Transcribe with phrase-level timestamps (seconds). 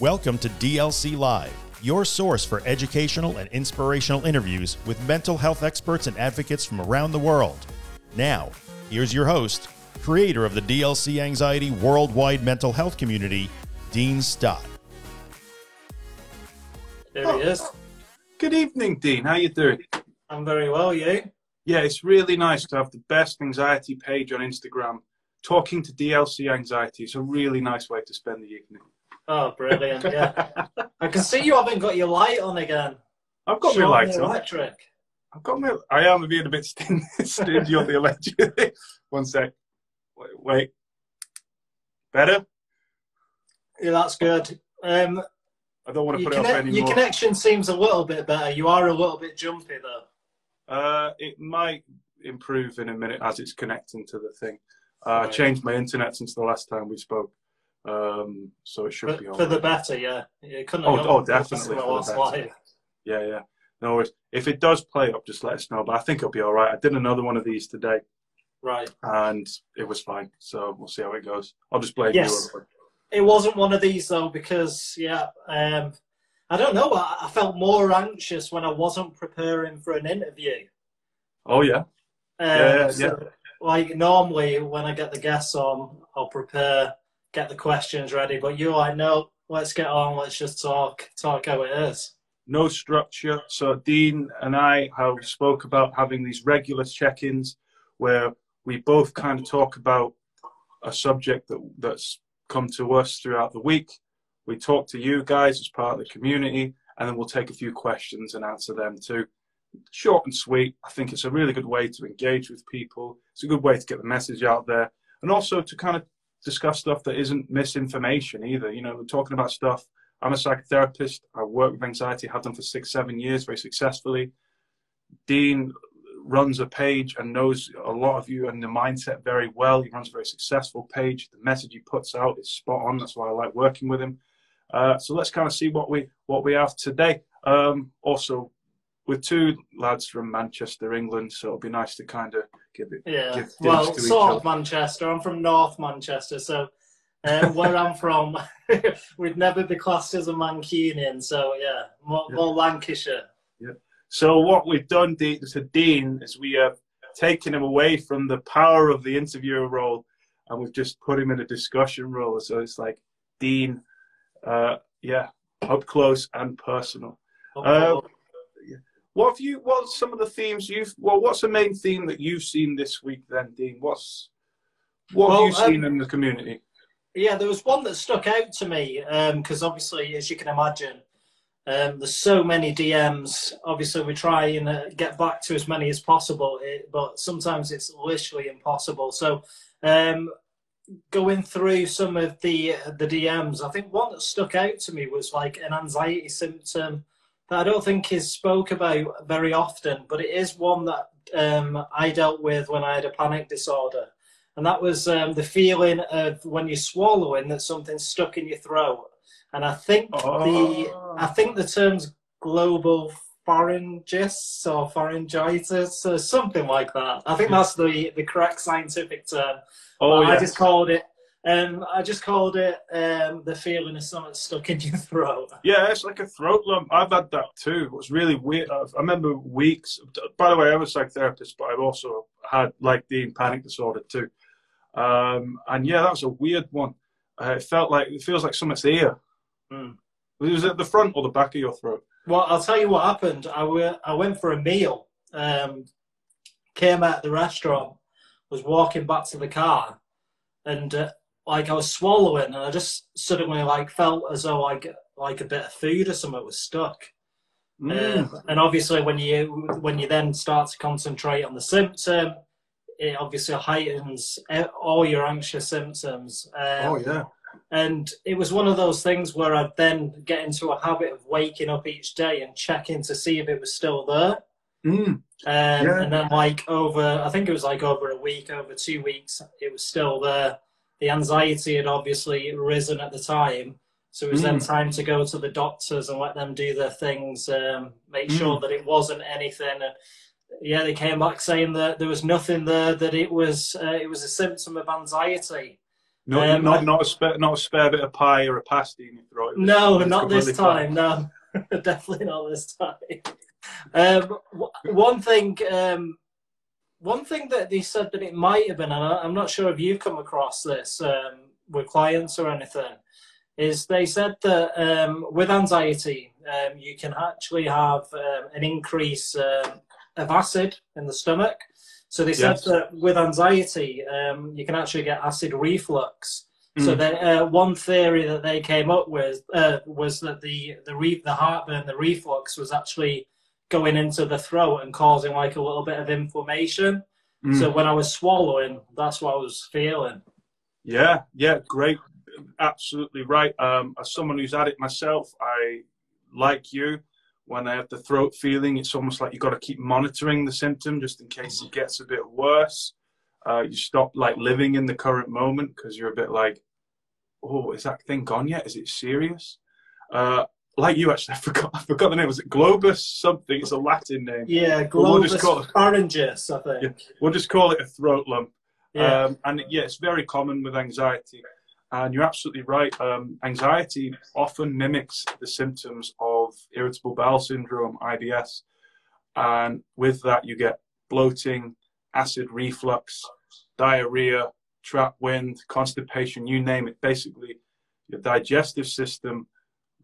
[0.00, 1.52] Welcome to DLC Live,
[1.82, 7.10] your source for educational and inspirational interviews with mental health experts and advocates from around
[7.10, 7.66] the world.
[8.14, 8.52] Now,
[8.90, 9.66] here's your host,
[10.02, 13.50] creator of the DLC Anxiety worldwide mental health community,
[13.90, 14.64] Dean Stott.
[17.12, 17.68] There he is.
[18.38, 19.24] Good evening, Dean.
[19.24, 19.80] How you doing?
[20.30, 21.24] I'm very well, you?
[21.64, 24.98] Yeah, it's really nice to have the best anxiety page on Instagram.
[25.42, 27.02] Talking to DLC anxiety.
[27.02, 28.82] It's a really nice way to spend the evening.
[29.30, 30.04] Oh, brilliant!
[30.04, 30.52] Yeah,
[31.00, 32.96] I can see you haven't got your light on again.
[33.46, 34.22] I've got my light on.
[34.24, 34.74] electric.
[35.34, 35.76] I've got my.
[35.90, 38.74] I am being a bit stin- stingy on the electric.
[39.10, 39.52] One sec.
[40.16, 40.70] Wait, wait.
[42.12, 42.46] Better.
[43.80, 44.58] Yeah, that's good.
[44.82, 45.22] Um,
[45.86, 48.50] I don't want to put it up conne- your connection seems a little bit better.
[48.50, 50.74] You are a little bit jumpy though.
[50.74, 51.84] Uh, it might
[52.24, 54.58] improve in a minute as it's connecting to the thing.
[55.06, 57.30] Uh, I changed my internet since the last time we spoke,
[57.88, 60.24] um, so it should For, be all for the better, yeah.
[60.42, 62.50] You couldn't Oh, oh, definitely for the better.
[63.04, 63.40] Yeah, yeah.
[63.80, 64.12] No worries.
[64.32, 65.84] If it does play up, just let us know.
[65.84, 66.72] But I think it'll be all right.
[66.74, 68.00] I did another one of these today,
[68.62, 68.90] Right.
[69.02, 69.46] and
[69.76, 70.30] it was fine.
[70.38, 71.54] So we'll see how it goes.
[71.72, 72.50] I'll just blame Yes.
[72.52, 72.66] you.
[73.10, 75.92] It wasn't one of these though because yeah, um,
[76.50, 76.90] I don't know.
[76.92, 80.66] I, I felt more anxious when I wasn't preparing for an interview.
[81.46, 81.84] Oh yeah.
[82.40, 83.28] Um, Yeah, so,
[83.60, 86.94] Like normally, when I get the guests on, I'll prepare,
[87.32, 88.38] get the questions ready.
[88.38, 90.16] But you're like, no, let's get on.
[90.16, 92.14] Let's just talk, talk how it is.
[92.46, 93.40] No structure.
[93.48, 97.58] So Dean and I have spoke about having these regular check-ins
[97.98, 98.32] where
[98.64, 100.14] we both kind of talk about
[100.82, 103.90] a subject that that's come to us throughout the week.
[104.46, 107.54] We talk to you guys as part of the community, and then we'll take a
[107.54, 109.26] few questions and answer them too.
[109.90, 110.74] Short and sweet.
[110.84, 113.18] I think it's a really good way to engage with people.
[113.32, 114.90] It's a good way to get the message out there,
[115.22, 116.04] and also to kind of
[116.44, 118.72] discuss stuff that isn't misinformation either.
[118.72, 119.84] You know, we're talking about stuff.
[120.22, 121.20] I'm a psychotherapist.
[121.34, 122.26] I work with anxiety.
[122.26, 124.32] Have done for six, seven years, very successfully.
[125.26, 125.72] Dean
[126.24, 129.82] runs a page and knows a lot of you and the mindset very well.
[129.82, 131.28] He runs a very successful page.
[131.30, 132.98] The message he puts out is spot on.
[132.98, 134.18] That's why I like working with him.
[134.72, 137.22] Uh, so let's kind of see what we what we have today.
[137.44, 138.50] Um, also,
[139.06, 142.42] with two lads from Manchester, England, so it'll be nice to kind of
[142.78, 143.02] give it.
[143.04, 143.34] Yeah.
[143.34, 145.10] Give well, sort of Manchester.
[145.10, 146.68] I'm from North Manchester, so
[147.24, 148.38] um, where I'm from,
[149.18, 151.22] we'd never be classed as a Mancunian.
[151.22, 152.36] So yeah, more, Yeah.
[152.36, 153.24] more Lancashire.
[154.10, 156.78] So what we've done to Dean is we have
[157.14, 160.06] taken him away from the power of the interviewer role,
[160.48, 162.40] and we've just put him in a discussion role.
[162.40, 162.98] So it's like
[163.38, 163.82] Dean,
[164.46, 165.28] uh, yeah,
[165.60, 167.18] up close and personal.
[167.54, 168.00] Uh,
[169.18, 169.60] What have you?
[169.64, 170.94] What's some of the themes you've?
[170.96, 173.78] Well, what's the main theme that you've seen this week, then, Dean?
[173.80, 174.28] What's
[175.12, 176.60] what Well, have you seen um, in the community?
[177.16, 179.02] Yeah, there was one that stuck out to me
[179.34, 180.98] because obviously, as you can imagine,
[181.66, 183.54] um, there's so many DMs.
[183.64, 187.72] Obviously, we try and uh, get back to as many as possible, it, but sometimes
[187.72, 189.10] it's literally impossible.
[189.10, 189.42] So,
[189.82, 190.30] um,
[191.10, 195.08] going through some of the the DMs, I think one that stuck out to me
[195.08, 197.04] was like an anxiety symptom
[197.50, 201.84] that I don't think is spoke about very often, but it is one that um,
[201.96, 204.08] I dealt with when I had a panic disorder
[204.58, 208.58] and that was um, the feeling of when you're swallowing that something's stuck in your
[208.58, 209.08] throat.
[209.52, 211.14] And I think the Oh.
[211.16, 213.12] I think the term's globus
[213.46, 217.22] pharyngeus or pharyngitis or something like that.
[217.24, 219.58] I think that's the the correct scientific term.
[220.00, 221.04] Oh But I just called it.
[221.48, 225.50] Um, I just called it um, the feeling of something stuck in your throat.
[225.64, 225.86] yeah.
[225.88, 226.88] It's like a throat lump.
[226.90, 227.84] I've had that too.
[227.84, 228.70] It was really weird.
[228.70, 229.98] I I remember weeks.
[230.36, 234.28] By the way, I'm a psychotherapist, but I've also had like the panic disorder too.
[234.94, 236.94] Um, and yeah, that was a weird one.
[237.40, 239.18] Uh, it felt like it feels like something's here.
[239.70, 239.92] Hmm.
[240.40, 242.04] Was it at the front or the back of your throat?
[242.26, 243.46] Well, I'll tell you what happened.
[243.46, 245.86] I we- I went for a meal, um,
[246.74, 247.94] came out the restaurant,
[248.50, 249.98] was walking back to the car,
[250.66, 251.10] and uh,
[251.48, 254.86] like I was swallowing, and I just suddenly like felt as though like
[255.16, 257.02] like a bit of food or something was stuck.
[257.80, 258.18] Mm.
[258.18, 262.34] Um, and obviously, when you when you then start to concentrate on the symptom,
[262.98, 264.38] it obviously heightens
[264.80, 266.46] all your anxious symptoms.
[266.54, 267.24] Um, oh yeah.
[267.70, 271.24] and it was one of those things where I'd then get into a habit of
[271.24, 274.38] waking up each day and checking to see if it was still there.
[274.84, 275.06] Mm.
[275.06, 276.02] Um, Yeah.
[276.02, 279.40] And then, like, over, I think it was like over a week, over two weeks,
[279.60, 280.58] it was still there.
[281.00, 283.76] The anxiety had obviously risen at the time.
[284.10, 286.90] So it was then time to go to the doctors and let them do their
[286.90, 289.78] things, um, make sure that it wasn't anything.
[290.62, 294.08] Yeah, they came back saying that there was nothing there, that it was uh, it
[294.08, 295.78] was a symptom of anxiety.
[296.26, 299.08] No, Um, not not a spare not a spare bit of pie or a pasty
[299.08, 299.54] in your throat.
[299.56, 300.94] No, not this time.
[300.94, 301.30] No,
[301.82, 302.94] definitely not this time.
[303.94, 306.16] Um, w- one thing, um,
[307.00, 309.80] one thing that they said that it might have been, and I'm not sure if
[309.80, 312.96] you've come across this um, with clients or anything,
[313.56, 319.34] is they said that um, with anxiety, um, you can actually have um, an increase
[319.36, 319.80] um
[320.16, 321.58] of acid in the stomach.
[322.08, 322.64] So they said Yes.
[322.64, 326.46] that with anxiety, um, you can actually get acid reflux.
[326.78, 326.98] So Mm.
[326.98, 331.22] that uh, one theory that they came up with uh, was that the the re-
[331.24, 333.26] the heartburn, the reflux, was actually
[333.68, 337.02] going into the throat and causing like a little bit of inflammation.
[337.44, 337.58] Mm.
[337.58, 340.22] So when I was swallowing, that's what I was feeling.
[340.84, 341.98] Yeah, yeah, great.
[342.60, 343.52] Absolutely right.
[343.58, 345.80] Um, as someone who's had it myself, I,
[346.34, 346.98] like you,
[347.44, 350.52] when I have the throat feeling, it's almost like you've got to keep monitoring the
[350.52, 352.94] symptom just in case it gets a bit worse.
[353.48, 356.60] Uh, you stop like living in the current moment because you're a bit like,
[357.42, 358.66] oh, is that thing gone yet?
[358.66, 359.58] Is it serious?
[360.12, 360.44] Uh,
[360.78, 361.70] like you, actually, I forgot.
[361.74, 362.26] I forgot the name.
[362.26, 363.60] Was it Globus something?
[363.60, 364.44] It's a Latin name.
[364.46, 366.82] Yeah, Well, we'll globus it- pharyngeus, I think.
[366.82, 366.88] Yeah.
[367.20, 368.50] We'll just call it a throat lump.
[368.94, 369.24] Yeah.
[369.24, 371.42] Um, and yeah, it's very common with anxiety.
[371.90, 372.98] And you're absolutely right.
[373.00, 378.62] Um, anxiety often mimics the symptoms of irritable bowel syndrome, IBS.
[379.36, 380.78] And with that, you get
[381.10, 381.74] bloating,
[382.14, 383.22] acid reflux,
[383.78, 384.50] diarrhea,
[384.82, 386.96] trap wind, constipation, you name it.
[387.00, 387.56] Basically,
[388.08, 389.46] your digestive system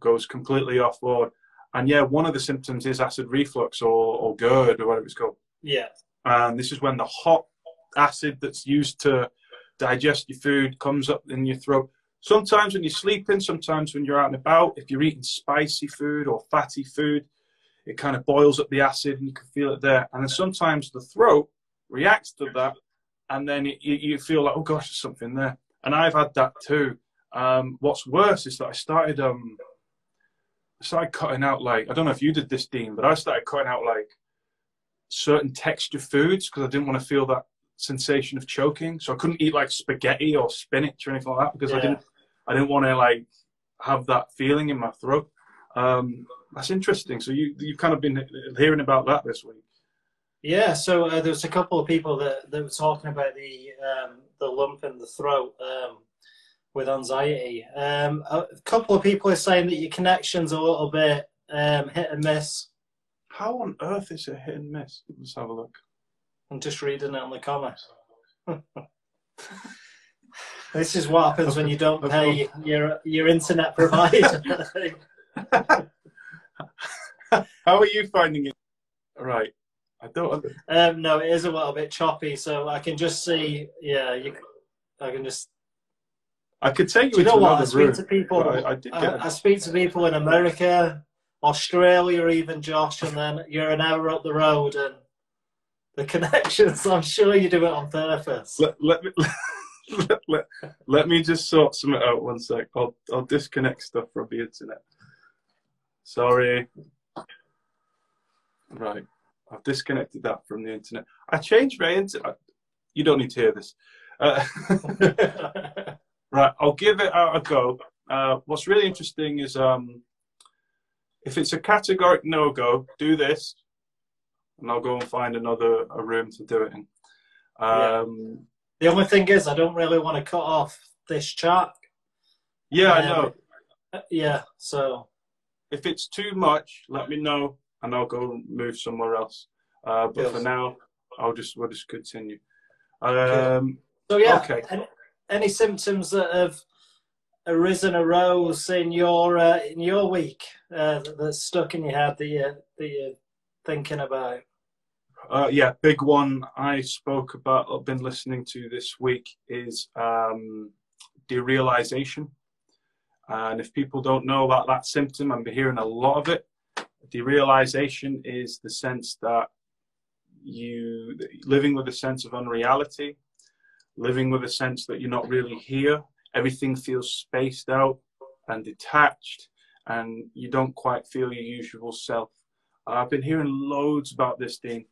[0.05, 1.31] goes completely off board.
[1.73, 5.15] And yeah, one of the symptoms is acid reflux or, or GERD or whatever it's
[5.15, 5.89] called yeah.
[6.25, 7.45] and this is when the hot
[7.97, 9.31] acid that's used to
[9.79, 11.91] digest your food comes up in your throat.
[12.21, 16.27] Sometimes when you're sleeping, sometimes when you're out and about, if you're eating spicy food
[16.29, 17.25] or fatty food,
[17.87, 20.09] it kind of boils up the acid and you can feel it there.
[20.12, 21.49] And then sometimes the throat
[21.91, 22.75] reacts to that,
[23.31, 25.59] and then it, you, you feel like, oh gosh, there's something there.
[25.83, 26.97] And I've had that too.
[27.33, 29.57] Um, what's worse is that I started um,
[30.82, 33.44] started cutting out like I don't know if you did this, Dean, but I started
[33.47, 34.11] cutting out like
[35.09, 37.44] certain texture foods because I didn't want to feel that
[37.76, 39.00] sensation of choking.
[39.00, 42.05] So I couldn't eat like spaghetti or spinach or anything like that because I didn't
[42.47, 43.26] I didn't want to like
[43.81, 45.31] have that feeling in my throat.
[45.76, 47.21] Um, that's interesting.
[47.21, 48.26] So you you've kind of been
[48.56, 49.65] hearing about that this week.
[50.43, 53.71] Yeah, so uh, there was a couple of people that, that were talking about the
[53.82, 55.99] um, the lump in the throat um,
[56.75, 57.65] with anxiety.
[57.76, 62.09] Um, a couple of people are saying that your connection's a little bit um, hit
[62.11, 62.69] and miss.
[63.29, 65.03] How on earth is it hit and miss?
[65.19, 65.75] Let's have a look.
[66.50, 67.88] I'm just reading it on the comments.
[70.75, 74.43] this is what happens when you don't pay your your internet provider.
[77.32, 78.55] How are you finding it?
[79.19, 79.53] Right.
[80.00, 80.44] I don't.
[80.69, 83.69] um, no, it is a little bit choppy, so I can just see.
[83.81, 84.37] Yeah, you,
[85.00, 85.49] I can just.
[86.64, 87.61] I could take you Do you know what?
[87.61, 87.93] I speak room.
[87.93, 88.43] to people.
[88.43, 88.78] I, I.
[88.93, 91.05] I, I speak to people in America,
[91.43, 94.94] Australia, even Josh, and then you're an hour up the road, and
[95.96, 96.87] the connections.
[96.87, 98.58] I'm sure you do it on purpose.
[98.58, 99.11] let, let me
[100.08, 100.46] let, let,
[100.87, 102.69] let me just sort something out one sec.
[102.75, 104.82] I'll I'll disconnect stuff from the internet.
[106.02, 106.66] Sorry.
[108.70, 109.05] Right.
[109.52, 111.05] I've disconnected that from the internet.
[111.28, 112.38] I changed my internet.
[112.94, 113.75] You don't need to hear this.
[114.19, 114.44] Uh,
[116.35, 116.53] right.
[116.61, 117.79] I'll give it a, go.
[118.11, 120.03] Uh, what's really interesting is um,
[121.25, 123.55] if it's a categoric no go, do this,
[124.61, 126.87] and I'll go and find another a room to do it in.
[127.61, 128.00] Yeah.
[128.00, 128.47] Um,
[128.81, 131.71] the only thing is, I don't really want to cut off this chat.
[132.71, 133.35] yeah, I Um, know.
[133.93, 135.09] Uh, Yeah, so
[135.71, 139.49] If it's too much, let me know, and I'll go move somewhere else.
[139.87, 140.76] Uh, but for now,
[141.19, 142.38] I'll just we'll just continue.
[143.03, 143.79] Um,
[144.11, 144.38] so yeah.
[144.41, 144.62] Okay.
[145.31, 146.61] Any, symptoms that have
[147.47, 150.43] arisen, arose in your uh, in your week
[150.75, 153.14] uh, that- that's stuck in your head that you that you're
[153.64, 154.40] thinking about?
[155.31, 160.71] Uh, yeah, big one I spoke about, I've been listening to this week is um,
[161.28, 162.28] derealization.
[163.28, 166.47] And if people don't know about that symptom, I'm hearing a lot of it.
[167.09, 169.47] Derealization is the sense that
[170.43, 173.16] you living with a sense of unreality,
[173.97, 176.03] living with a sense that you're not really here.
[176.35, 177.99] Everything feels spaced out
[178.49, 179.49] and detached,
[179.87, 182.31] and you don't quite feel your usual self.
[182.87, 184.85] I've been hearing loads about this, Dean.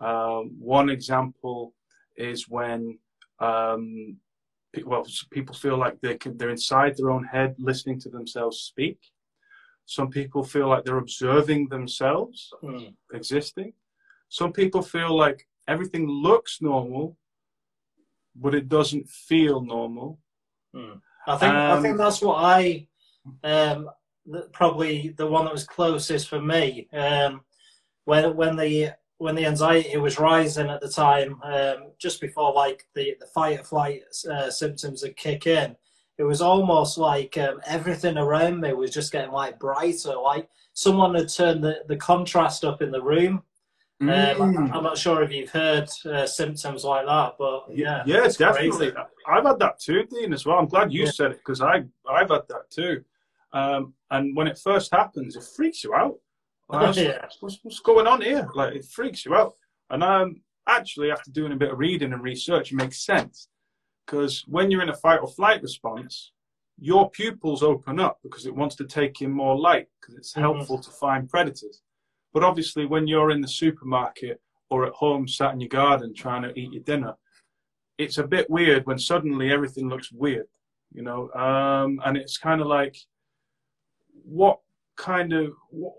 [0.00, 1.74] Um, one example
[2.16, 2.98] is when
[3.40, 4.16] um,
[4.72, 8.58] pe- well, people feel like they can, they're inside their own head listening to themselves
[8.58, 8.98] speak.
[9.86, 12.88] Some people feel like they're observing themselves Hmm.
[13.12, 13.72] existing.
[14.28, 17.16] Some people feel like everything looks normal,
[18.34, 20.18] but it doesn't feel normal.
[20.74, 20.94] Hmm.
[21.26, 22.86] I think um, I think that's what I
[23.42, 23.90] um,
[24.52, 27.42] probably the one that was closest for me um,
[28.04, 32.86] when when the when the anxiety was rising at the time, um, just before like
[32.94, 35.76] the the fight or flight uh, symptoms would kick in.
[36.16, 41.14] It was almost like um, everything around me was just getting like brighter, like someone
[41.14, 43.42] had turned the, the contrast up in the room.
[44.00, 44.72] Um, mm.
[44.74, 48.90] I'm not sure if you've heard uh, symptoms like that, but yeah, yeah, definitely.
[48.90, 48.92] Crazy.
[49.28, 50.58] I've had that too, Dean, as well.
[50.58, 51.10] I'm glad you yeah.
[51.10, 53.04] said it because I I've had that too.
[53.52, 56.16] Um, and when it first happens, it freaks you out.
[56.68, 57.24] Like, yeah.
[57.40, 58.48] what's, what's, going on here?
[58.54, 59.54] Like it freaks you out.
[59.90, 63.48] And um, actually, after doing a bit of reading and research, it makes sense
[64.06, 66.32] because when you're in a fight or flight response,
[66.78, 70.40] your pupils open up because it wants to take in more light because it's mm-hmm.
[70.42, 70.90] helpful mm-hmm.
[70.90, 71.82] to find predators.
[72.34, 76.42] But obviously, when you're in the supermarket or at home, sat in your garden trying
[76.42, 77.14] to eat your dinner,
[77.96, 80.48] it's a bit weird when suddenly everything looks weird,
[80.92, 81.30] you know.
[81.32, 82.96] Um, and it's kind of like,
[84.24, 84.58] what
[84.96, 85.94] kind of what,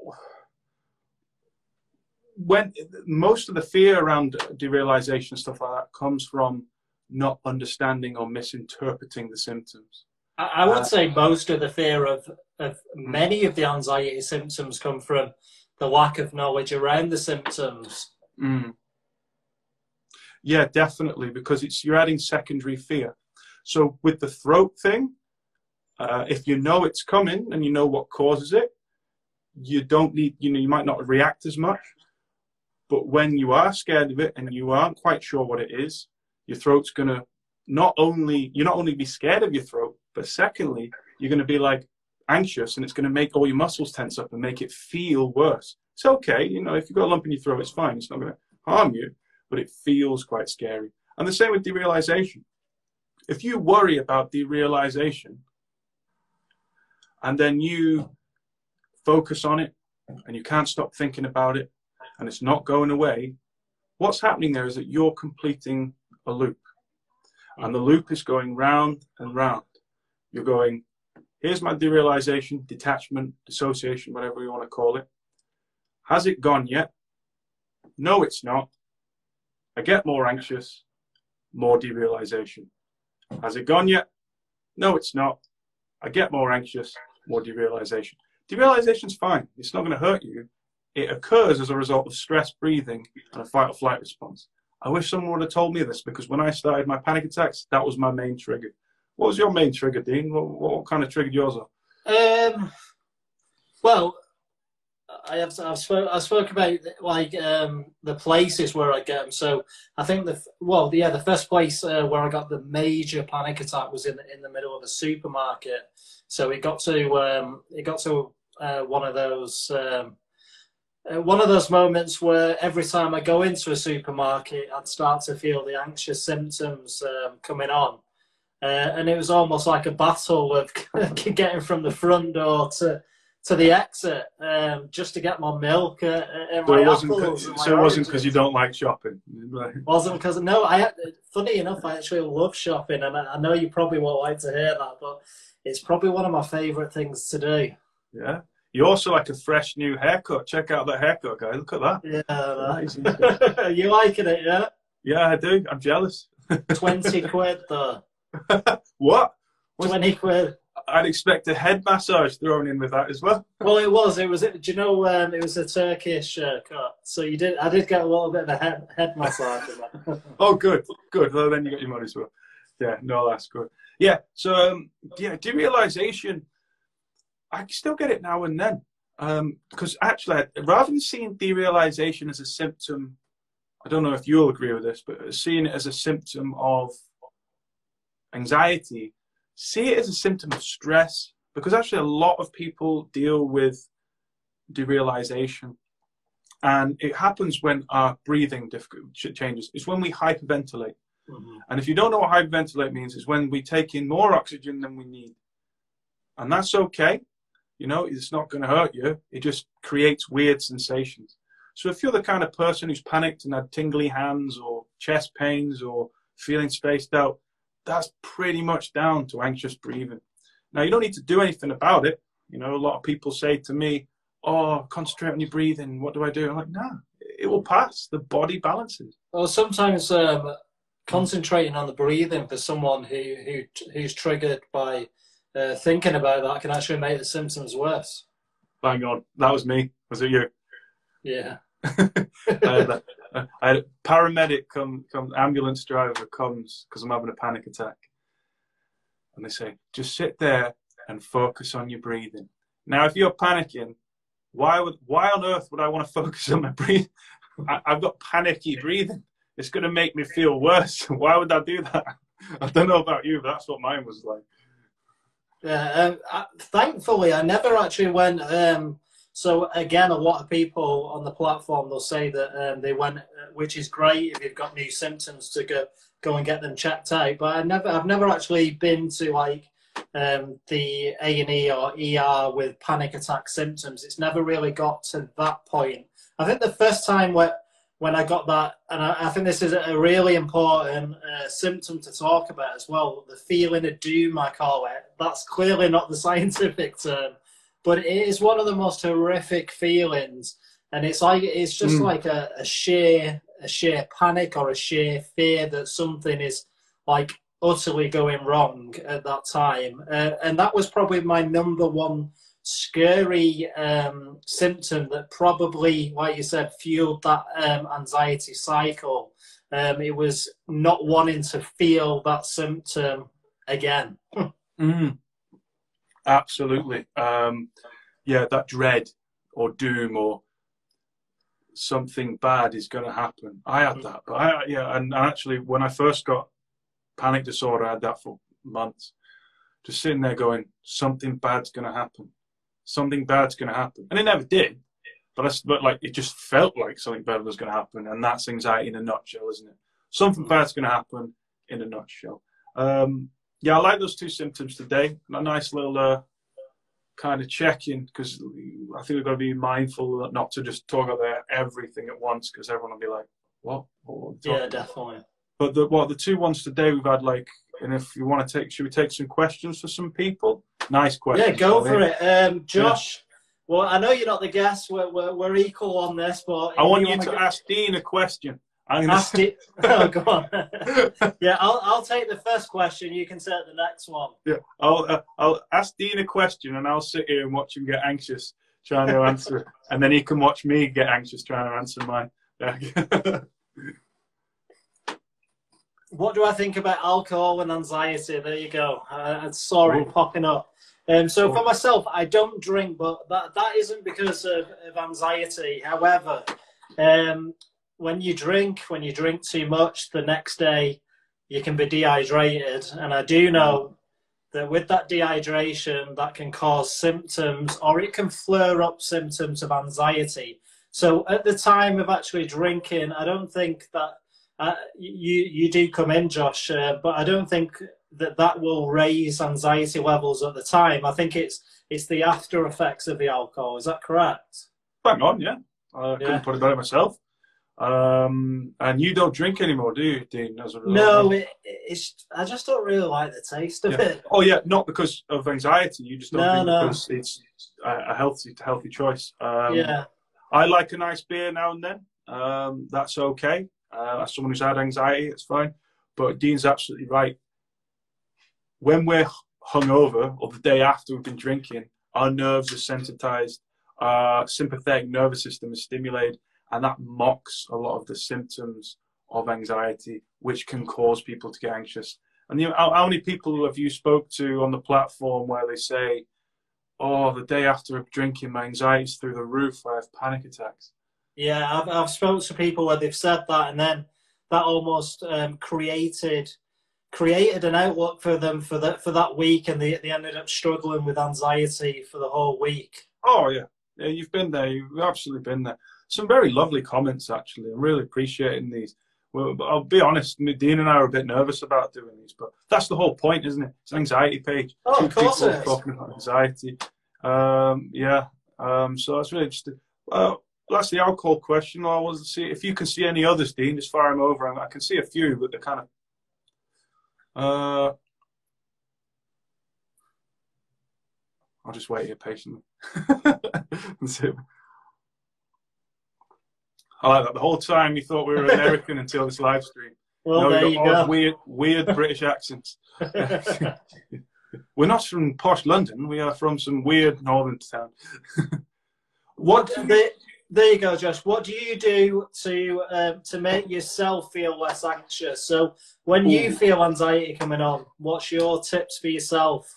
[2.37, 2.73] when
[3.05, 6.65] most of the fear around derealization stuff like that comes from
[7.09, 10.05] not understanding or misinterpreting the symptoms.
[10.37, 14.79] I would uh, say most of the fear of, of many of the anxiety symptoms
[14.79, 15.31] come from
[15.79, 18.11] the lack of knowledge around the symptoms.
[18.41, 18.73] Mm.
[20.43, 23.15] Yeah, definitely, because it's you're adding secondary fear.
[23.63, 25.13] So with the throat thing,
[25.99, 28.69] uh, if you know it's coming and you know what causes it,
[29.61, 31.79] you don't need you know you might not react as much.
[32.89, 36.07] But when you are scared of it and you aren't quite sure what it is,
[36.45, 37.23] your throat's gonna
[37.67, 41.57] not only you're not only be scared of your throat, but secondly, you're gonna be
[41.57, 41.87] like,
[42.29, 45.31] anxious and it's going to make all your muscles tense up and make it feel
[45.33, 45.77] worse.
[45.93, 47.97] It's okay, you know, if you've got a lump in your throat, it's fine.
[47.97, 49.11] It's not going to harm you,
[49.49, 50.91] but it feels quite scary.
[51.17, 52.43] And the same with derealization.
[53.29, 55.37] If you worry about derealization
[57.23, 58.09] and then you
[59.05, 59.73] focus on it
[60.25, 61.71] and you can't stop thinking about it
[62.19, 63.33] and it's not going away,
[63.97, 65.93] what's happening there is that you're completing
[66.27, 66.57] a loop.
[67.57, 69.63] And the loop is going round and round.
[70.33, 70.83] You're going
[71.45, 75.07] Here's my derealization, detachment, dissociation, whatever you want to call it.
[76.05, 76.89] Has it gone yet?
[77.99, 78.69] No, it's not.
[79.77, 80.85] I get more anxious,
[81.53, 82.65] more derealization.
[83.43, 84.07] Has it gone yet?
[84.75, 85.37] No, it's not.
[86.01, 86.95] I get more anxious,
[87.27, 88.15] more derealization.
[88.51, 89.47] Derealization is fine.
[89.55, 90.49] It's not going to hurt you.
[90.95, 94.47] It occurs as a result of stress breathing and a fight or flight response.
[94.81, 97.67] I wish someone would have told me this because when I started my panic attacks,
[97.69, 98.73] that was my main trigger.
[99.15, 100.33] What was your main trigger, Dean?
[100.33, 101.55] What, what kind of triggered yours?
[102.05, 102.71] Um,
[103.83, 104.15] well,
[105.27, 109.31] I have I've spoke I spoke about like um, the places where I get them.
[109.31, 109.63] So
[109.97, 113.59] I think the well yeah the first place uh, where I got the major panic
[113.61, 115.89] attack was in the, in the middle of a supermarket.
[116.27, 120.17] So it got to um, it got to uh, one of those um,
[121.09, 125.21] uh, one of those moments where every time I go into a supermarket, I'd start
[125.25, 127.99] to feel the anxious symptoms um, coming on.
[128.65, 130.73] Uh, and it was almost like a battle of
[131.35, 132.99] getting from the front door to
[133.43, 137.39] to the exit um, just to get my milk uh, and so my it wasn't
[137.59, 139.21] so it wasn't because you don't like shopping?
[139.85, 140.91] Wasn't because no i
[141.31, 144.47] funny enough i actually love shopping and I, I, know you probably won't like to
[144.47, 145.21] hear that but
[145.63, 147.71] it's probably one of my favorite things to do.
[148.13, 148.41] Yeah.
[148.73, 150.45] You also like a fresh new haircut.
[150.47, 151.51] Check out that haircut guy.
[151.51, 152.01] Look at that.
[152.03, 153.73] Yeah that.
[153.75, 154.69] you liking it yeah?
[155.03, 155.63] Yeah i do.
[155.69, 156.29] I'm jealous.
[156.73, 158.01] 20 quid though
[158.97, 159.33] what?
[159.77, 160.55] What's, 20 quid.
[160.87, 163.45] I'd expect a head massage thrown in with that as well.
[163.59, 164.17] Well, it was.
[164.19, 164.41] It was.
[164.41, 165.05] Do you know?
[165.07, 167.57] Um, it was a Turkish uh, cut, so you did.
[167.57, 169.67] I did get a little bit of a head, head massage.
[170.39, 171.33] oh, good, good.
[171.33, 172.29] Well, then you got your money's worth.
[172.79, 173.69] Yeah, no, that's good.
[173.97, 174.17] Yeah.
[174.35, 176.43] So, um, yeah, derealization.
[177.51, 178.81] I still get it now and then
[179.17, 183.17] because um, actually, rather than seeing derealization as a symptom,
[183.85, 186.91] I don't know if you'll agree with this, but seeing it as a symptom of
[188.35, 189.13] anxiety,
[189.55, 193.87] see it as a symptom of stress because actually a lot of people deal with
[194.71, 195.75] derealization.
[196.63, 198.69] And it happens when our breathing
[199.33, 199.71] changes.
[199.73, 200.95] It's when we hyperventilate.
[201.29, 201.57] Mm-hmm.
[201.69, 204.79] And if you don't know what hyperventilate means, it's when we take in more oxygen
[204.79, 205.35] than we need.
[206.37, 207.21] And that's okay.
[207.77, 209.17] You know, it's not going to hurt you.
[209.31, 211.37] It just creates weird sensations.
[211.75, 215.31] So if you're the kind of person who's panicked and had tingly hands or chest
[215.35, 217.39] pains or feeling spaced out,
[217.85, 220.19] that's pretty much down to anxious breathing.
[220.73, 222.21] Now, you don't need to do anything about it.
[222.49, 224.07] You know, a lot of people say to me,
[224.45, 225.99] Oh, concentrate on your breathing.
[225.99, 226.49] What do I do?
[226.49, 228.07] I'm like, nah, it will pass.
[228.11, 229.17] The body balances.
[229.33, 230.55] Well, sometimes um,
[231.07, 235.07] concentrating on the breathing for someone who who who's triggered by
[235.55, 238.27] uh, thinking about that can actually make the symptoms worse.
[238.83, 239.23] Bang on.
[239.37, 239.91] That was me.
[240.11, 240.43] Was it you?
[241.23, 241.57] Yeah.
[243.61, 247.97] I, paramedic come, come, ambulance driver comes because I'm having a panic attack.
[249.35, 250.73] And they say, just sit there
[251.09, 252.49] and focus on your breathing.
[252.87, 253.95] Now, if you're panicking,
[254.51, 257.09] why would, why on earth would I want to focus on my breathing?
[257.67, 259.23] I, I've got panicky breathing.
[259.57, 261.05] It's going to make me feel worse.
[261.09, 262.05] Why would I do that?
[262.59, 264.43] I don't know about you, but that's what mine was like.
[265.63, 268.41] Yeah, um, I, thankfully, I never actually went.
[268.41, 268.99] Um,
[269.35, 273.19] so again, a lot of people on the platform they'll say that um, they went,
[273.53, 275.87] which is great if you've got new symptoms to go
[276.21, 277.37] go and get them checked out.
[277.37, 279.69] But I've never, I've never actually been to like
[280.13, 284.05] um, the A and E or ER with panic attack symptoms.
[284.05, 286.05] It's never really got to that point.
[286.39, 287.57] I think the first time where
[287.99, 291.99] when I got that, and I, I think this is a really important uh, symptom
[291.99, 293.25] to talk about as well.
[293.27, 295.03] The feeling of doom, I call it.
[295.19, 297.33] That's clearly not the scientific term,
[297.85, 300.57] but it is one of the most horrific feelings.
[300.91, 302.01] And it's like it's just mm.
[302.01, 306.65] like a, a sheer a sheer panic or a sheer fear that something is
[307.07, 310.03] like utterly going wrong at that time.
[310.11, 312.31] Uh, and that was probably my number one
[312.63, 319.31] scary um, symptom that probably, like you said, fueled that um, anxiety cycle.
[319.71, 323.25] Um, it was not wanting to feel that symptom
[323.67, 324.17] again.
[324.79, 325.17] mm,
[326.25, 327.05] absolutely.
[327.15, 327.69] Um,
[328.25, 329.09] yeah, that dread
[329.53, 330.41] or doom or
[331.73, 333.61] something bad is going to happen.
[333.65, 336.49] I had that, but I, yeah, and actually, when I first got
[337.17, 339.13] panic disorder, I had that for months.
[339.85, 342.29] Just sitting there going, something bad's going to happen
[342.85, 344.79] something bad's going to happen, and it never did.
[345.35, 348.23] But, I, but like it just felt like something bad was going to happen, and
[348.23, 349.75] that's anxiety in a nutshell, isn't it?
[350.11, 351.33] Something bad's going to happen
[351.67, 352.41] in a nutshell.
[352.75, 353.29] Um,
[353.61, 355.17] yeah, I like those two symptoms today.
[355.31, 356.21] A nice little uh,
[357.17, 358.41] kind of check-in because
[358.97, 362.51] I think we've got to be mindful not to just talk about everything at once
[362.51, 363.25] because everyone will be like,
[363.61, 365.21] "What?" what yeah, definitely.
[365.57, 367.47] But the what the two ones today we've had like,
[367.81, 370.63] and if you want to take, should we take some questions for some people?
[370.89, 371.49] Nice question.
[371.49, 372.15] Yeah, go for it.
[372.21, 373.35] Um, Josh, yeah.
[373.67, 374.89] well, I know you're not the guest.
[374.89, 378.01] We're, we're, we're equal on this, but I want you, you to ask Dean a
[378.01, 378.59] question.
[378.87, 379.55] I'm ask say...
[379.83, 380.47] Oh, go on.
[381.41, 383.13] yeah, I'll, I'll take the first question.
[383.13, 384.31] You can take the next one.
[384.45, 387.85] Yeah, I'll, uh, I'll ask Dean a question and I'll sit here and watch him
[387.85, 388.53] get anxious
[388.85, 392.29] trying to answer and then he can watch me get anxious trying to answer mine.
[396.11, 398.39] what do I think about alcohol and anxiety?
[398.39, 399.01] There you go.
[399.09, 400.05] Uh, sorry, Ooh.
[400.05, 400.69] popping up.
[401.07, 405.81] Um, so for myself, I don't drink, but that, that isn't because of, of anxiety.
[405.83, 406.43] However,
[406.97, 407.53] um,
[407.97, 411.01] when you drink, when you drink too much, the next day
[411.49, 412.85] you can be dehydrated.
[412.93, 413.95] And I do know
[414.53, 419.71] that with that dehydration, that can cause symptoms or it can flare up symptoms of
[419.71, 420.59] anxiety.
[420.91, 424.11] So at the time of actually drinking, I don't think that
[424.59, 427.77] uh, you you do come in, Josh, uh, but I don't think
[428.13, 431.05] that that will raise anxiety levels at the time.
[431.05, 433.75] I think it's it's the after effects of the alcohol.
[433.75, 434.67] Is that correct?
[435.03, 435.57] Bang on, yeah.
[435.93, 436.17] I yeah.
[436.17, 437.17] couldn't put it better myself.
[437.77, 440.57] Um, and you don't drink anymore, do you, Dean?
[440.63, 442.25] As a no, it, it's.
[442.33, 444.01] I just don't really like the taste of yeah.
[444.01, 444.23] it.
[444.31, 446.03] Oh yeah, not because of anxiety.
[446.03, 446.87] You just don't no, no.
[446.87, 447.43] because it's
[447.83, 449.33] a, a healthy, healthy choice.
[449.41, 450.05] Um, yeah.
[450.51, 452.05] I like a nice beer now and then.
[452.27, 453.67] Um, that's okay.
[453.91, 455.73] Uh, as someone who's had anxiety, it's fine.
[456.15, 457.37] But Dean's absolutely right
[458.79, 459.27] when we're
[459.67, 463.59] hungover or the day after we've been drinking, our nerves are sensitized,
[463.99, 466.37] our sympathetic nervous system is stimulated,
[466.71, 468.97] and that mocks a lot of the symptoms
[469.29, 472.19] of anxiety, which can cause people to get anxious.
[472.49, 475.67] And you know, how, how many people have you spoke to on the platform where
[475.67, 476.25] they say,
[476.99, 479.85] "Oh, the day after drinking, my anxiety's through the roof.
[479.85, 480.91] I have panic attacks."
[481.35, 484.05] Yeah, I've I've spoken to people where they've said that, and then
[484.51, 486.51] that almost um, created
[487.11, 490.49] created an outlook for them for that for that week, and they they ended up
[490.49, 493.07] struggling with anxiety for the whole week.
[493.23, 493.65] Oh yeah,
[493.97, 494.67] yeah, you've been there.
[494.67, 495.77] You've absolutely been there.
[496.07, 497.71] Some very lovely comments actually.
[497.71, 498.95] I'm really appreciating these.
[499.33, 502.51] Well, I'll be honest, Dean and I are a bit nervous about doing these, but
[502.69, 503.73] that's the whole point, isn't it?
[503.83, 504.75] It's an anxiety page.
[504.85, 506.77] Oh, Two of course people talking about anxiety.
[507.21, 508.27] Um, yeah.
[508.59, 509.79] Um, so that's really interesting.
[510.07, 511.85] Well, that's the alcohol question.
[511.85, 513.75] I was see if you can see any others, Dean.
[513.75, 514.47] Just fire them over.
[514.57, 515.87] I can see a few, but they're kind of
[517.35, 517.93] uh,
[521.65, 522.61] I'll just wait here patiently
[522.95, 524.29] and see.
[527.05, 527.33] I like that.
[527.35, 529.91] The whole time you thought we were American until this live stream.
[530.27, 531.05] Well, No, there you go.
[531.05, 532.77] Weird, weird British accents.
[534.75, 536.07] We're not from posh London.
[536.07, 537.89] We are from some weird northern town.
[539.35, 539.71] what?
[540.49, 541.23] there, you go, Josh.
[541.25, 545.43] What do you do to um, to make yourself feel less anxious?
[545.43, 549.71] So when you feel anxiety coming on, what's your tips for yourself?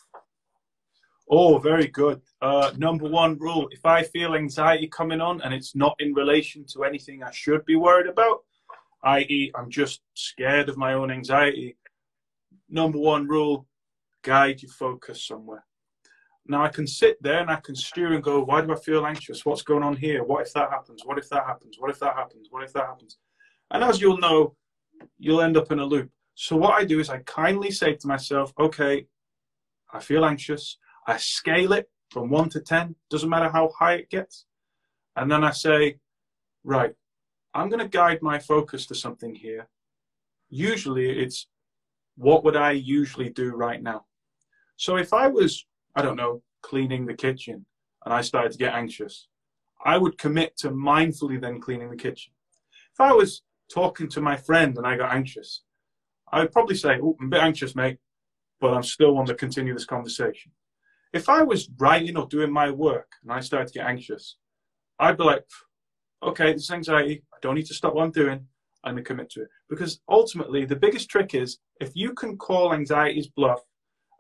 [1.30, 2.22] Oh, very good.
[2.40, 6.64] Uh, number one rule: if I feel anxiety coming on and it's not in relation
[6.72, 8.44] to anything I should be worried about,
[9.04, 11.76] i.e., I'm just scared of my own anxiety.
[12.68, 13.66] Number one rule:
[14.22, 15.64] guide your focus somewhere.
[16.46, 19.04] Now I can sit there and I can steer and go, why do I feel
[19.04, 19.44] anxious?
[19.44, 20.24] What's going on here?
[20.24, 21.02] What if that happens?
[21.04, 21.76] What if that happens?
[21.78, 22.48] What if that happens?
[22.50, 23.18] What if that happens?
[23.70, 24.56] And as you'll know,
[25.18, 26.10] you'll end up in a loop.
[26.34, 29.06] So what I do is I kindly say to myself, okay,
[29.92, 30.78] I feel anxious.
[31.08, 34.44] I scale it from one to 10, doesn't matter how high it gets.
[35.16, 35.96] And then I say,
[36.64, 36.92] right,
[37.54, 39.68] I'm going to guide my focus to something here.
[40.50, 41.48] Usually it's
[42.16, 44.04] what would I usually do right now?
[44.76, 45.64] So if I was,
[45.96, 47.64] I don't know, cleaning the kitchen
[48.04, 49.28] and I started to get anxious,
[49.84, 52.32] I would commit to mindfully then cleaning the kitchen.
[52.92, 53.42] If I was
[53.72, 55.62] talking to my friend and I got anxious,
[56.30, 57.98] I would probably say, oh, I'm a bit anxious, mate,
[58.60, 60.52] but I'm still want to continue this conversation.
[61.12, 64.36] If I was writing or doing my work and I started to get anxious,
[64.98, 65.44] I'd be like,
[66.22, 67.22] okay, this is anxiety.
[67.32, 68.46] I don't need to stop what I'm doing.
[68.84, 69.48] I'm going to commit to it.
[69.68, 73.60] Because ultimately, the biggest trick is if you can call anxiety's bluff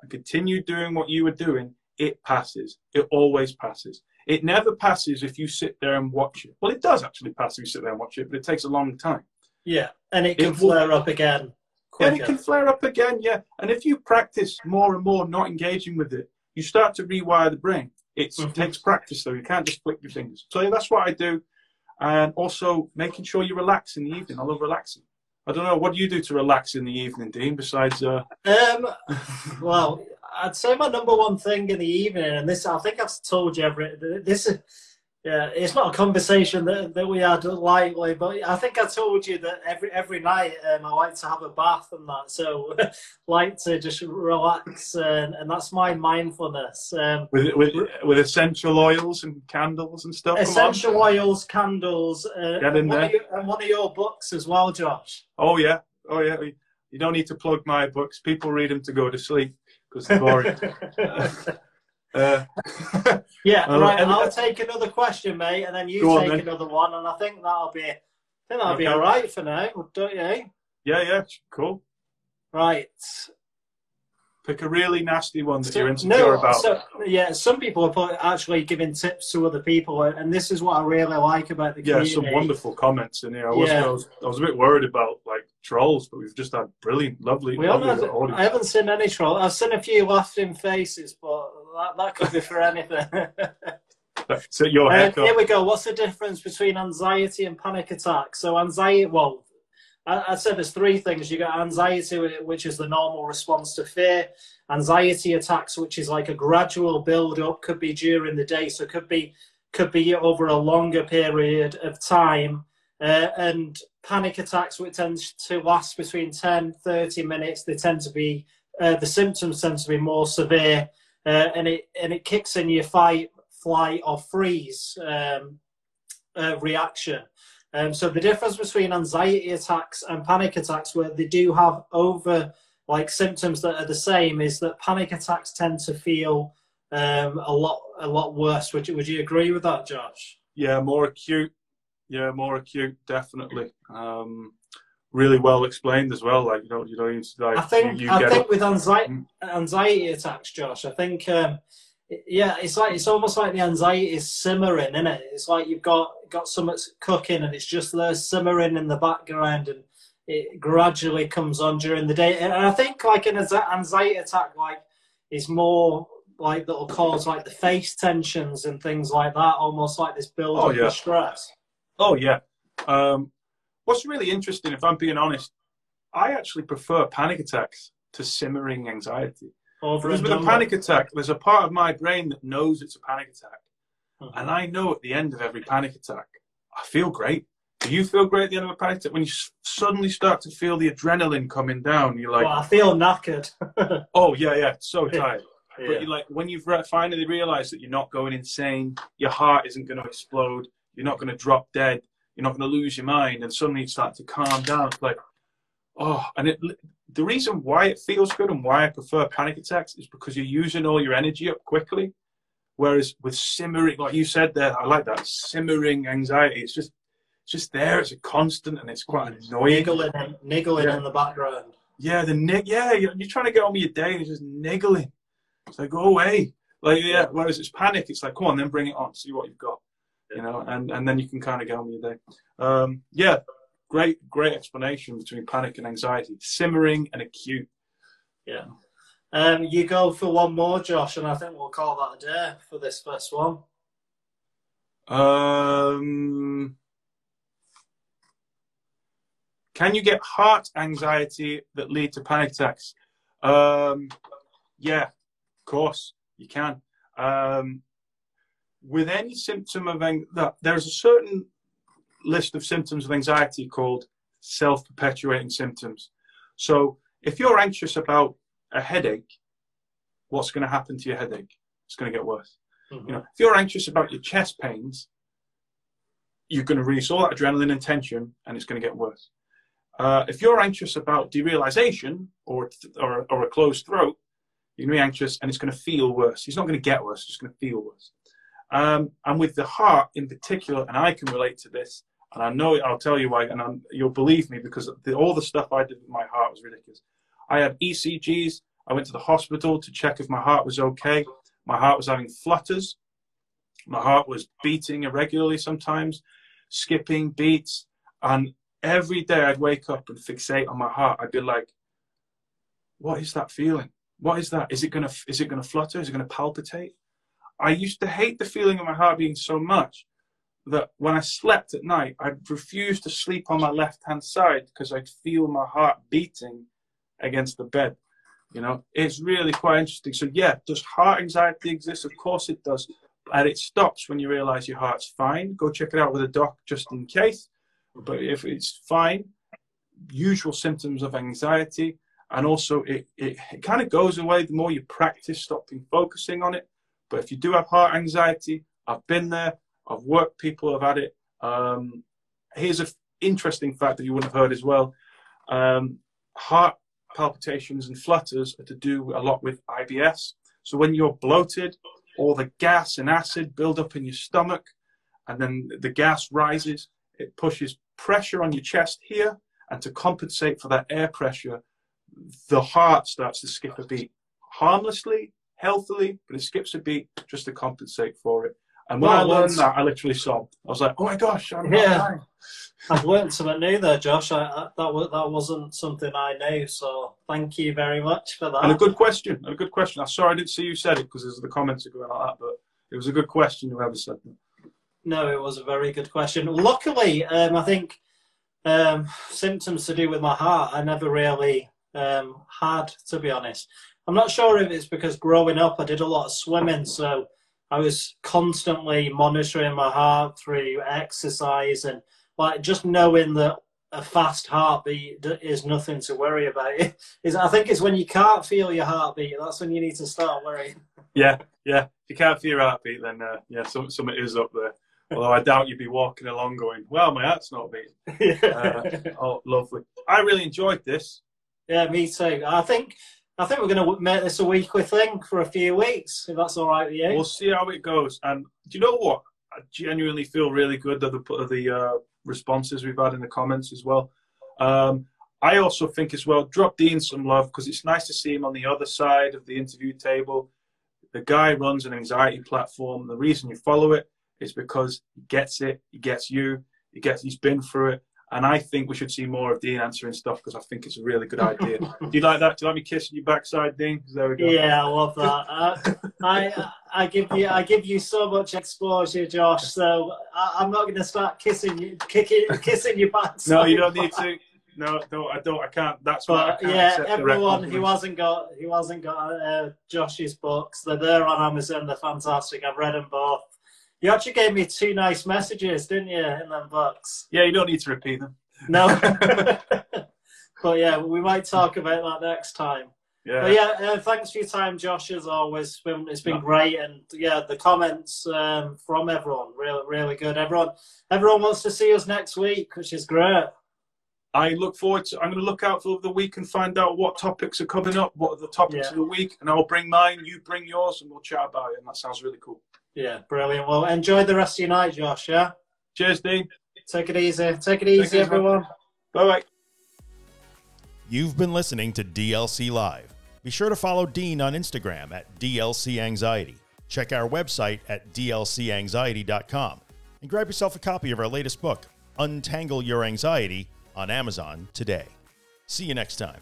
[0.02, 2.78] and continue doing what you were doing, it passes.
[2.94, 4.02] It always passes.
[4.26, 6.54] It never passes if you sit there and watch it.
[6.60, 8.64] Well, it does actually pass if you sit there and watch it, but it takes
[8.64, 9.24] a long time.
[9.64, 11.52] Yeah, and it can It will- flare up again.
[12.00, 13.40] And it can flare up again, yeah.
[13.58, 17.50] And if you practice more and more not engaging with it, you start to rewire
[17.50, 17.88] the brain.
[18.16, 18.52] It Mhm.
[18.52, 19.32] takes practice, though.
[19.40, 20.40] You can't just flick your fingers.
[20.52, 21.40] So yeah, that's what I do.
[22.00, 24.40] And also making sure you relax in the evening.
[24.40, 25.04] I love relaxing.
[25.46, 25.76] I don't know.
[25.76, 27.54] What do you do to relax in the evening, Dean?
[27.56, 28.88] Besides, uh, Um,
[29.62, 30.04] well,
[30.42, 33.56] I'd say my number one thing in the evening, and this I think I've told
[33.56, 34.46] you every this.
[34.46, 34.58] is-
[35.24, 39.26] Yeah, it's not a conversation that, that we had lightly, but I think I told
[39.26, 42.76] you that every every night um, I like to have a bath and that, so
[43.26, 46.92] like to just relax, and, and that's my mindfulness.
[46.92, 50.38] Um, with with with essential oils and candles and stuff.
[50.38, 53.06] Essential oils, candles, uh, Get in and, one there.
[53.06, 55.26] of your, and one of your books as well, Josh.
[55.36, 56.36] Oh yeah, oh yeah.
[56.90, 58.20] You don't need to plug my books.
[58.20, 59.54] People read them to go to sleep
[59.90, 60.56] because they're boring.
[62.14, 62.44] uh,
[63.44, 64.00] Yeah, right.
[64.00, 66.40] and- I'll take another question, mate, and then you on, take then.
[66.40, 67.98] another one, and I think that'll be, I
[68.48, 70.44] think that'll be all right for now, don't you?
[70.84, 71.82] yeah, yeah, cool.
[72.52, 72.86] Right.
[74.46, 76.56] Pick a really nasty one that So- you're insecure no, about.
[76.56, 80.78] so yeah, some people are actually giving tips to other people, and this is what
[80.78, 82.14] I really like about the yeah, community.
[82.14, 83.50] some wonderful comments in here.
[83.50, 83.84] I was, Yeah.
[83.84, 87.20] I was, I was a bit worried about like trolls, but we've just had brilliant,
[87.22, 88.40] lovely, We haven't audience.
[88.40, 89.38] I haven't seen any trolls.
[89.42, 93.06] I've seen a few laughing faces, but that, that could be for anything.
[94.50, 95.24] So your Uh, haircut.
[95.24, 95.64] here we go.
[95.64, 98.36] What's the difference between anxiety and panic attack?
[98.36, 99.46] So anxiety, well,
[100.06, 101.30] I, I said there's three things.
[101.30, 104.28] You got anxiety, which is the normal response to fear.
[104.70, 108.84] Anxiety attacks, which is like a gradual build up, could be during the day, so
[108.84, 109.32] could be
[109.72, 112.66] could be over a longer period of time.
[113.00, 118.10] Uh, and panic attacks, which tends to last between 10, 30 minutes, they tend to
[118.10, 118.44] be
[118.80, 120.88] uh, the symptoms tend to be more severe,
[121.28, 125.58] uh, and it and it kicks in your fight, flight, or freeze um,
[126.36, 127.20] uh, reaction.
[127.74, 132.50] Um, so the difference between anxiety attacks and panic attacks, where they do have over
[132.88, 136.54] like symptoms that are the same, is that panic attacks tend to feel
[136.92, 138.72] um, a lot a lot worse.
[138.72, 140.38] Would you would you agree with that, Josh?
[140.54, 141.52] Yeah, more acute.
[142.08, 143.70] Yeah, more acute, definitely.
[143.90, 144.54] Um,
[145.12, 146.44] really well explained as well.
[146.46, 148.48] Like you don't, you don't even like I think you, you I think it.
[148.50, 149.26] with anxiety Mm.
[149.42, 150.84] anxiety attacks, Josh.
[150.84, 151.58] I think um,
[152.26, 155.22] yeah, it's like it's almost like the anxiety is simmering, isn't it?
[155.32, 159.68] It's like you've got got something cooking and it's just there simmering in the background
[159.68, 159.82] and
[160.26, 162.38] it gradually comes on during the day.
[162.38, 164.78] And I think like an anxiety attack, like
[165.30, 166.06] is more
[166.38, 170.58] like that'll cause like the face tensions and things like that, almost like this build
[170.58, 170.86] Oh, up yeah.
[170.86, 171.50] of stress.
[171.98, 172.40] Oh yeah.
[172.86, 173.32] Um,
[173.88, 175.50] what's really interesting, if I'm being honest,
[176.14, 179.54] I actually prefer panic attacks to simmering anxiety.
[179.82, 182.96] Over Because with a panic attack, there's a part of my brain that knows it's
[182.96, 183.58] a panic attack.
[184.20, 184.30] with.
[184.34, 186.26] And I know at the end of every panic attack,
[186.76, 187.46] I feel great.
[187.80, 189.12] Do you feel great at the end of a panic attack?
[189.12, 192.66] When you s- suddenly start to feel the adrenaline coming down, you're like, well, I
[192.66, 193.50] feel knackered.
[194.14, 195.42] oh, yeah, yeah, so tired.
[195.78, 195.86] Yeah.
[195.86, 199.64] But you're like when you've re- finally realised that you're not going insane, your heart
[199.66, 202.02] isn't going to explode, you're not going to drop dead,
[202.38, 204.86] you're not going to lose your mind, and suddenly you start to calm down.
[204.86, 205.18] It's like,
[205.98, 206.60] oh, and it,
[207.12, 210.46] the reason why it feels good and why I prefer panic attacks is because you're
[210.46, 212.12] using all your energy up quickly.
[212.76, 216.60] Whereas with simmering, like you said there, I like that simmering anxiety.
[216.60, 216.92] It's just,
[217.42, 217.98] it's just there.
[217.98, 219.74] It's a constant, and it's quite annoying.
[219.74, 220.12] Niggling,
[220.44, 220.96] niggling Yeah.
[220.98, 221.72] in the background.
[221.98, 222.68] Yeah, the nick.
[222.68, 225.10] Yeah, you're, you're trying to get on with your day, and it's just niggling.
[225.66, 226.52] It's like go away.
[226.82, 227.26] Like yeah.
[227.32, 228.06] Whereas it's panic.
[228.08, 229.12] It's like come on, then bring it on.
[229.12, 229.80] See what you've got.
[230.34, 232.18] You know, and and then you can kind of get on your day.
[232.58, 233.38] Um, yeah,
[233.88, 236.36] great great explanation between panic and anxiety.
[236.40, 237.68] Simmering and acute.
[238.46, 238.64] Yeah.
[239.32, 242.52] Um, you go for one more, Josh, and I think we'll call that a day
[242.68, 243.58] for this first one.
[245.06, 246.76] Um,
[249.74, 252.94] can you get heart anxiety that lead to panic attacks?
[253.42, 254.08] Um,
[254.78, 256.82] yeah, of course you can.
[257.16, 257.82] Um,
[258.82, 260.00] with any symptom of
[260.34, 261.46] that, there's a certain
[262.24, 264.04] list of symptoms of anxiety called
[264.40, 266.10] self-perpetuating symptoms.
[266.56, 268.34] So if you're anxious about
[268.72, 269.30] a headache,
[270.28, 271.54] what's going to happen to your headache?
[271.86, 272.58] It's going to get worse.
[273.06, 275.08] You know, if you're anxious about your chest pains,
[276.48, 279.30] you're going to release all that adrenaline and tension, and it's going to get worse.
[279.98, 284.16] Uh, if you're anxious about derealization or, or or a closed throat,
[284.76, 286.46] you're going to be anxious, and it's going to feel worse.
[286.46, 288.12] It's not going to get worse; it's going to feel worse.
[288.70, 292.04] Um, and with the heart in particular, and I can relate to this,
[292.34, 295.34] and I know I'll tell you why, and I'm, you'll believe me because the, all
[295.34, 297.00] the stuff I did with my heart was ridiculous.
[297.48, 298.60] I had ECGs.
[298.86, 301.24] I went to the hospital to check if my heart was okay.
[301.66, 302.96] My heart was having flutters.
[303.86, 306.22] My heart was beating irregularly sometimes,
[306.68, 307.86] skipping beats.
[308.22, 308.52] And
[308.82, 311.20] every day I'd wake up and fixate on my heart.
[311.22, 311.68] I'd be like,
[312.98, 313.90] what is that feeling?
[314.20, 314.70] What is that?
[314.70, 316.00] Is it gonna is it gonna flutter?
[316.00, 316.94] Is it gonna palpitate?
[317.60, 320.06] I used to hate the feeling of my heart beating so much
[320.66, 324.66] that when I slept at night, I'd refuse to sleep on my left hand side
[324.66, 326.66] because I'd feel my heart beating
[327.20, 327.96] against the bed.
[328.52, 330.12] You know, it's really quite interesting.
[330.12, 332.04] So, yeah, does heart anxiety exist?
[332.04, 332.88] Of course it does.
[333.32, 335.54] And it stops when you realize your heart's fine.
[335.54, 337.48] Go check it out with a doc just in case.
[337.94, 339.24] But if it's fine,
[340.10, 341.98] usual symptoms of anxiety,
[342.30, 346.42] and also it, it, it kind of goes away the more you practice stopping focusing
[346.42, 346.68] on it.
[347.10, 349.54] But if you do have heart anxiety, I've been there,
[349.88, 351.16] I've worked people have had it.
[351.40, 352.04] Um,
[352.54, 352.88] here's an
[353.20, 354.94] interesting fact that you wouldn't have heard as well.
[355.48, 355.98] Um,
[356.36, 356.76] heart
[357.16, 360.32] palpitations and flutters are to do a lot with IBS.
[360.62, 361.76] So when you're bloated,
[362.18, 364.66] all the gas and acid build up in your stomach,
[365.28, 366.88] and then the gas rises.
[367.18, 369.38] It pushes pressure on your chest here,
[369.70, 371.62] and to compensate for that air pressure,
[372.48, 377.44] the heart starts to skip a beat harmlessly, healthily, but it skips a beat just
[377.44, 378.56] to compensate for it.
[378.90, 380.56] And when Well, I learned that, I literally sobbed.
[380.66, 381.96] I was like, "Oh my gosh, I'm Yeah.
[381.98, 382.20] not dying."
[382.90, 384.32] I've learned something new there, Josh.
[384.32, 388.50] I, I, that was, that wasn't something I knew, so thank you very much for
[388.50, 388.62] that.
[388.62, 389.36] And a good question.
[389.44, 390.00] And a good question.
[390.00, 392.28] I'm sorry I didn't see you said it because there's the comments are going like
[392.28, 392.54] that, but
[392.92, 393.68] it was a good question.
[393.68, 394.70] Whoever said that.
[395.04, 396.46] No, it was a very good question.
[396.46, 397.98] Luckily, um, I think
[398.64, 403.68] um, symptoms to do with my heart I never really um, had, to be honest.
[404.08, 407.26] I'm not sure if it's because growing up I did a lot of swimming, so
[407.70, 412.00] I was constantly monitoring my heart through exercise and
[412.38, 413.58] like just knowing that
[413.92, 416.72] a fast heartbeat is nothing to worry about.
[417.22, 420.06] Is I think it's when you can't feel your heartbeat that's when you need to
[420.06, 420.80] start worrying.
[421.14, 421.84] Yeah, yeah.
[421.84, 424.72] If you can't feel your heartbeat, then uh, yeah, some something is up there.
[425.10, 429.42] Although I doubt you'd be walking along going, "Well, my heart's not beating." Uh, oh,
[429.46, 429.82] lovely.
[430.06, 431.22] I really enjoyed this.
[431.66, 432.42] Yeah, me too.
[432.46, 432.96] I think
[433.38, 436.36] I think we're going to make this a weekly thing for a few weeks, if
[436.36, 437.08] that's all right with you.
[437.10, 438.18] We'll see how it goes.
[438.24, 439.22] And do you know what?
[439.52, 441.92] I genuinely feel really good at the the uh,
[442.24, 444.10] responses we've had in the comments as well.
[444.60, 445.06] Um,
[445.40, 448.44] I also think as well, drop Dean some love because it's nice to see him
[448.44, 450.50] on the other side of the interview table.
[451.12, 453.06] The guy runs an anxiety platform.
[453.06, 457.22] The reason you follow it is because he gets it, he gets you, he gets,
[457.22, 458.02] he's been through it.
[458.30, 460.98] And I think we should see more of Dean answering stuff because I think it's
[460.98, 461.78] a really good idea.
[461.78, 462.58] Do you like that?
[462.58, 464.02] Do you like me kissing your backside, Dean?
[464.12, 464.46] There we go.
[464.46, 465.22] Yeah, I love that.
[465.22, 469.72] I, I I give you I give you so much exposure, Josh.
[469.72, 473.36] So I, I'm not going to start kissing you, kicking, kissing your back.
[473.46, 474.36] No, you don't need to.
[474.76, 475.60] No, no, I don't.
[475.60, 476.02] I can't.
[476.04, 480.82] That's why But can't yeah, everyone who hasn't got who hasn't got uh, Josh's books,
[480.82, 481.86] they're there on Amazon.
[481.86, 482.62] They're fantastic.
[482.64, 483.42] I've read them both.
[484.00, 487.26] You actually gave me two nice messages, didn't you, in them books?
[487.30, 488.36] Yeah, you don't need to repeat them.
[488.68, 488.86] No.
[490.62, 492.86] but yeah, we might talk about that next time.
[493.24, 493.40] Yeah.
[493.42, 495.10] But yeah, uh, thanks for your time, Josh.
[495.10, 496.40] As always, it's been, it's been No.
[496.40, 500.38] great, and yeah, the comments um, from everyone really, really good.
[500.38, 500.70] Everyone,
[501.10, 503.44] everyone wants to see us next week, which is great.
[504.34, 505.18] I look forward to.
[505.20, 507.98] I'm going to look out for the week and find out what topics are coming
[507.98, 508.90] up, what are the topics Yeah.
[508.90, 510.20] of the week, and I'll bring mine.
[510.24, 511.78] You bring yours, and we'll chat about it.
[511.78, 512.62] And that sounds really cool.
[512.94, 513.68] Yeah, brilliant.
[513.68, 515.28] Well, enjoy the rest of your night, Josh.
[515.28, 515.52] Yeah,
[515.94, 516.48] Cheers, Dean.
[516.90, 517.52] take it easy.
[517.60, 518.26] Take it easy, care, man.
[518.26, 518.66] everyone.
[519.12, 519.42] Bye bye.
[521.08, 523.14] You've been listening to DLC Live.
[523.42, 526.56] Be sure to follow Dean on Instagram at DLC Anxiety.
[526.88, 529.80] Check our website at dlcanxiety.com
[530.20, 531.86] and grab yourself a copy of our latest book,
[532.18, 535.06] Untangle Your Anxiety, on Amazon today.
[535.66, 536.40] See you next time.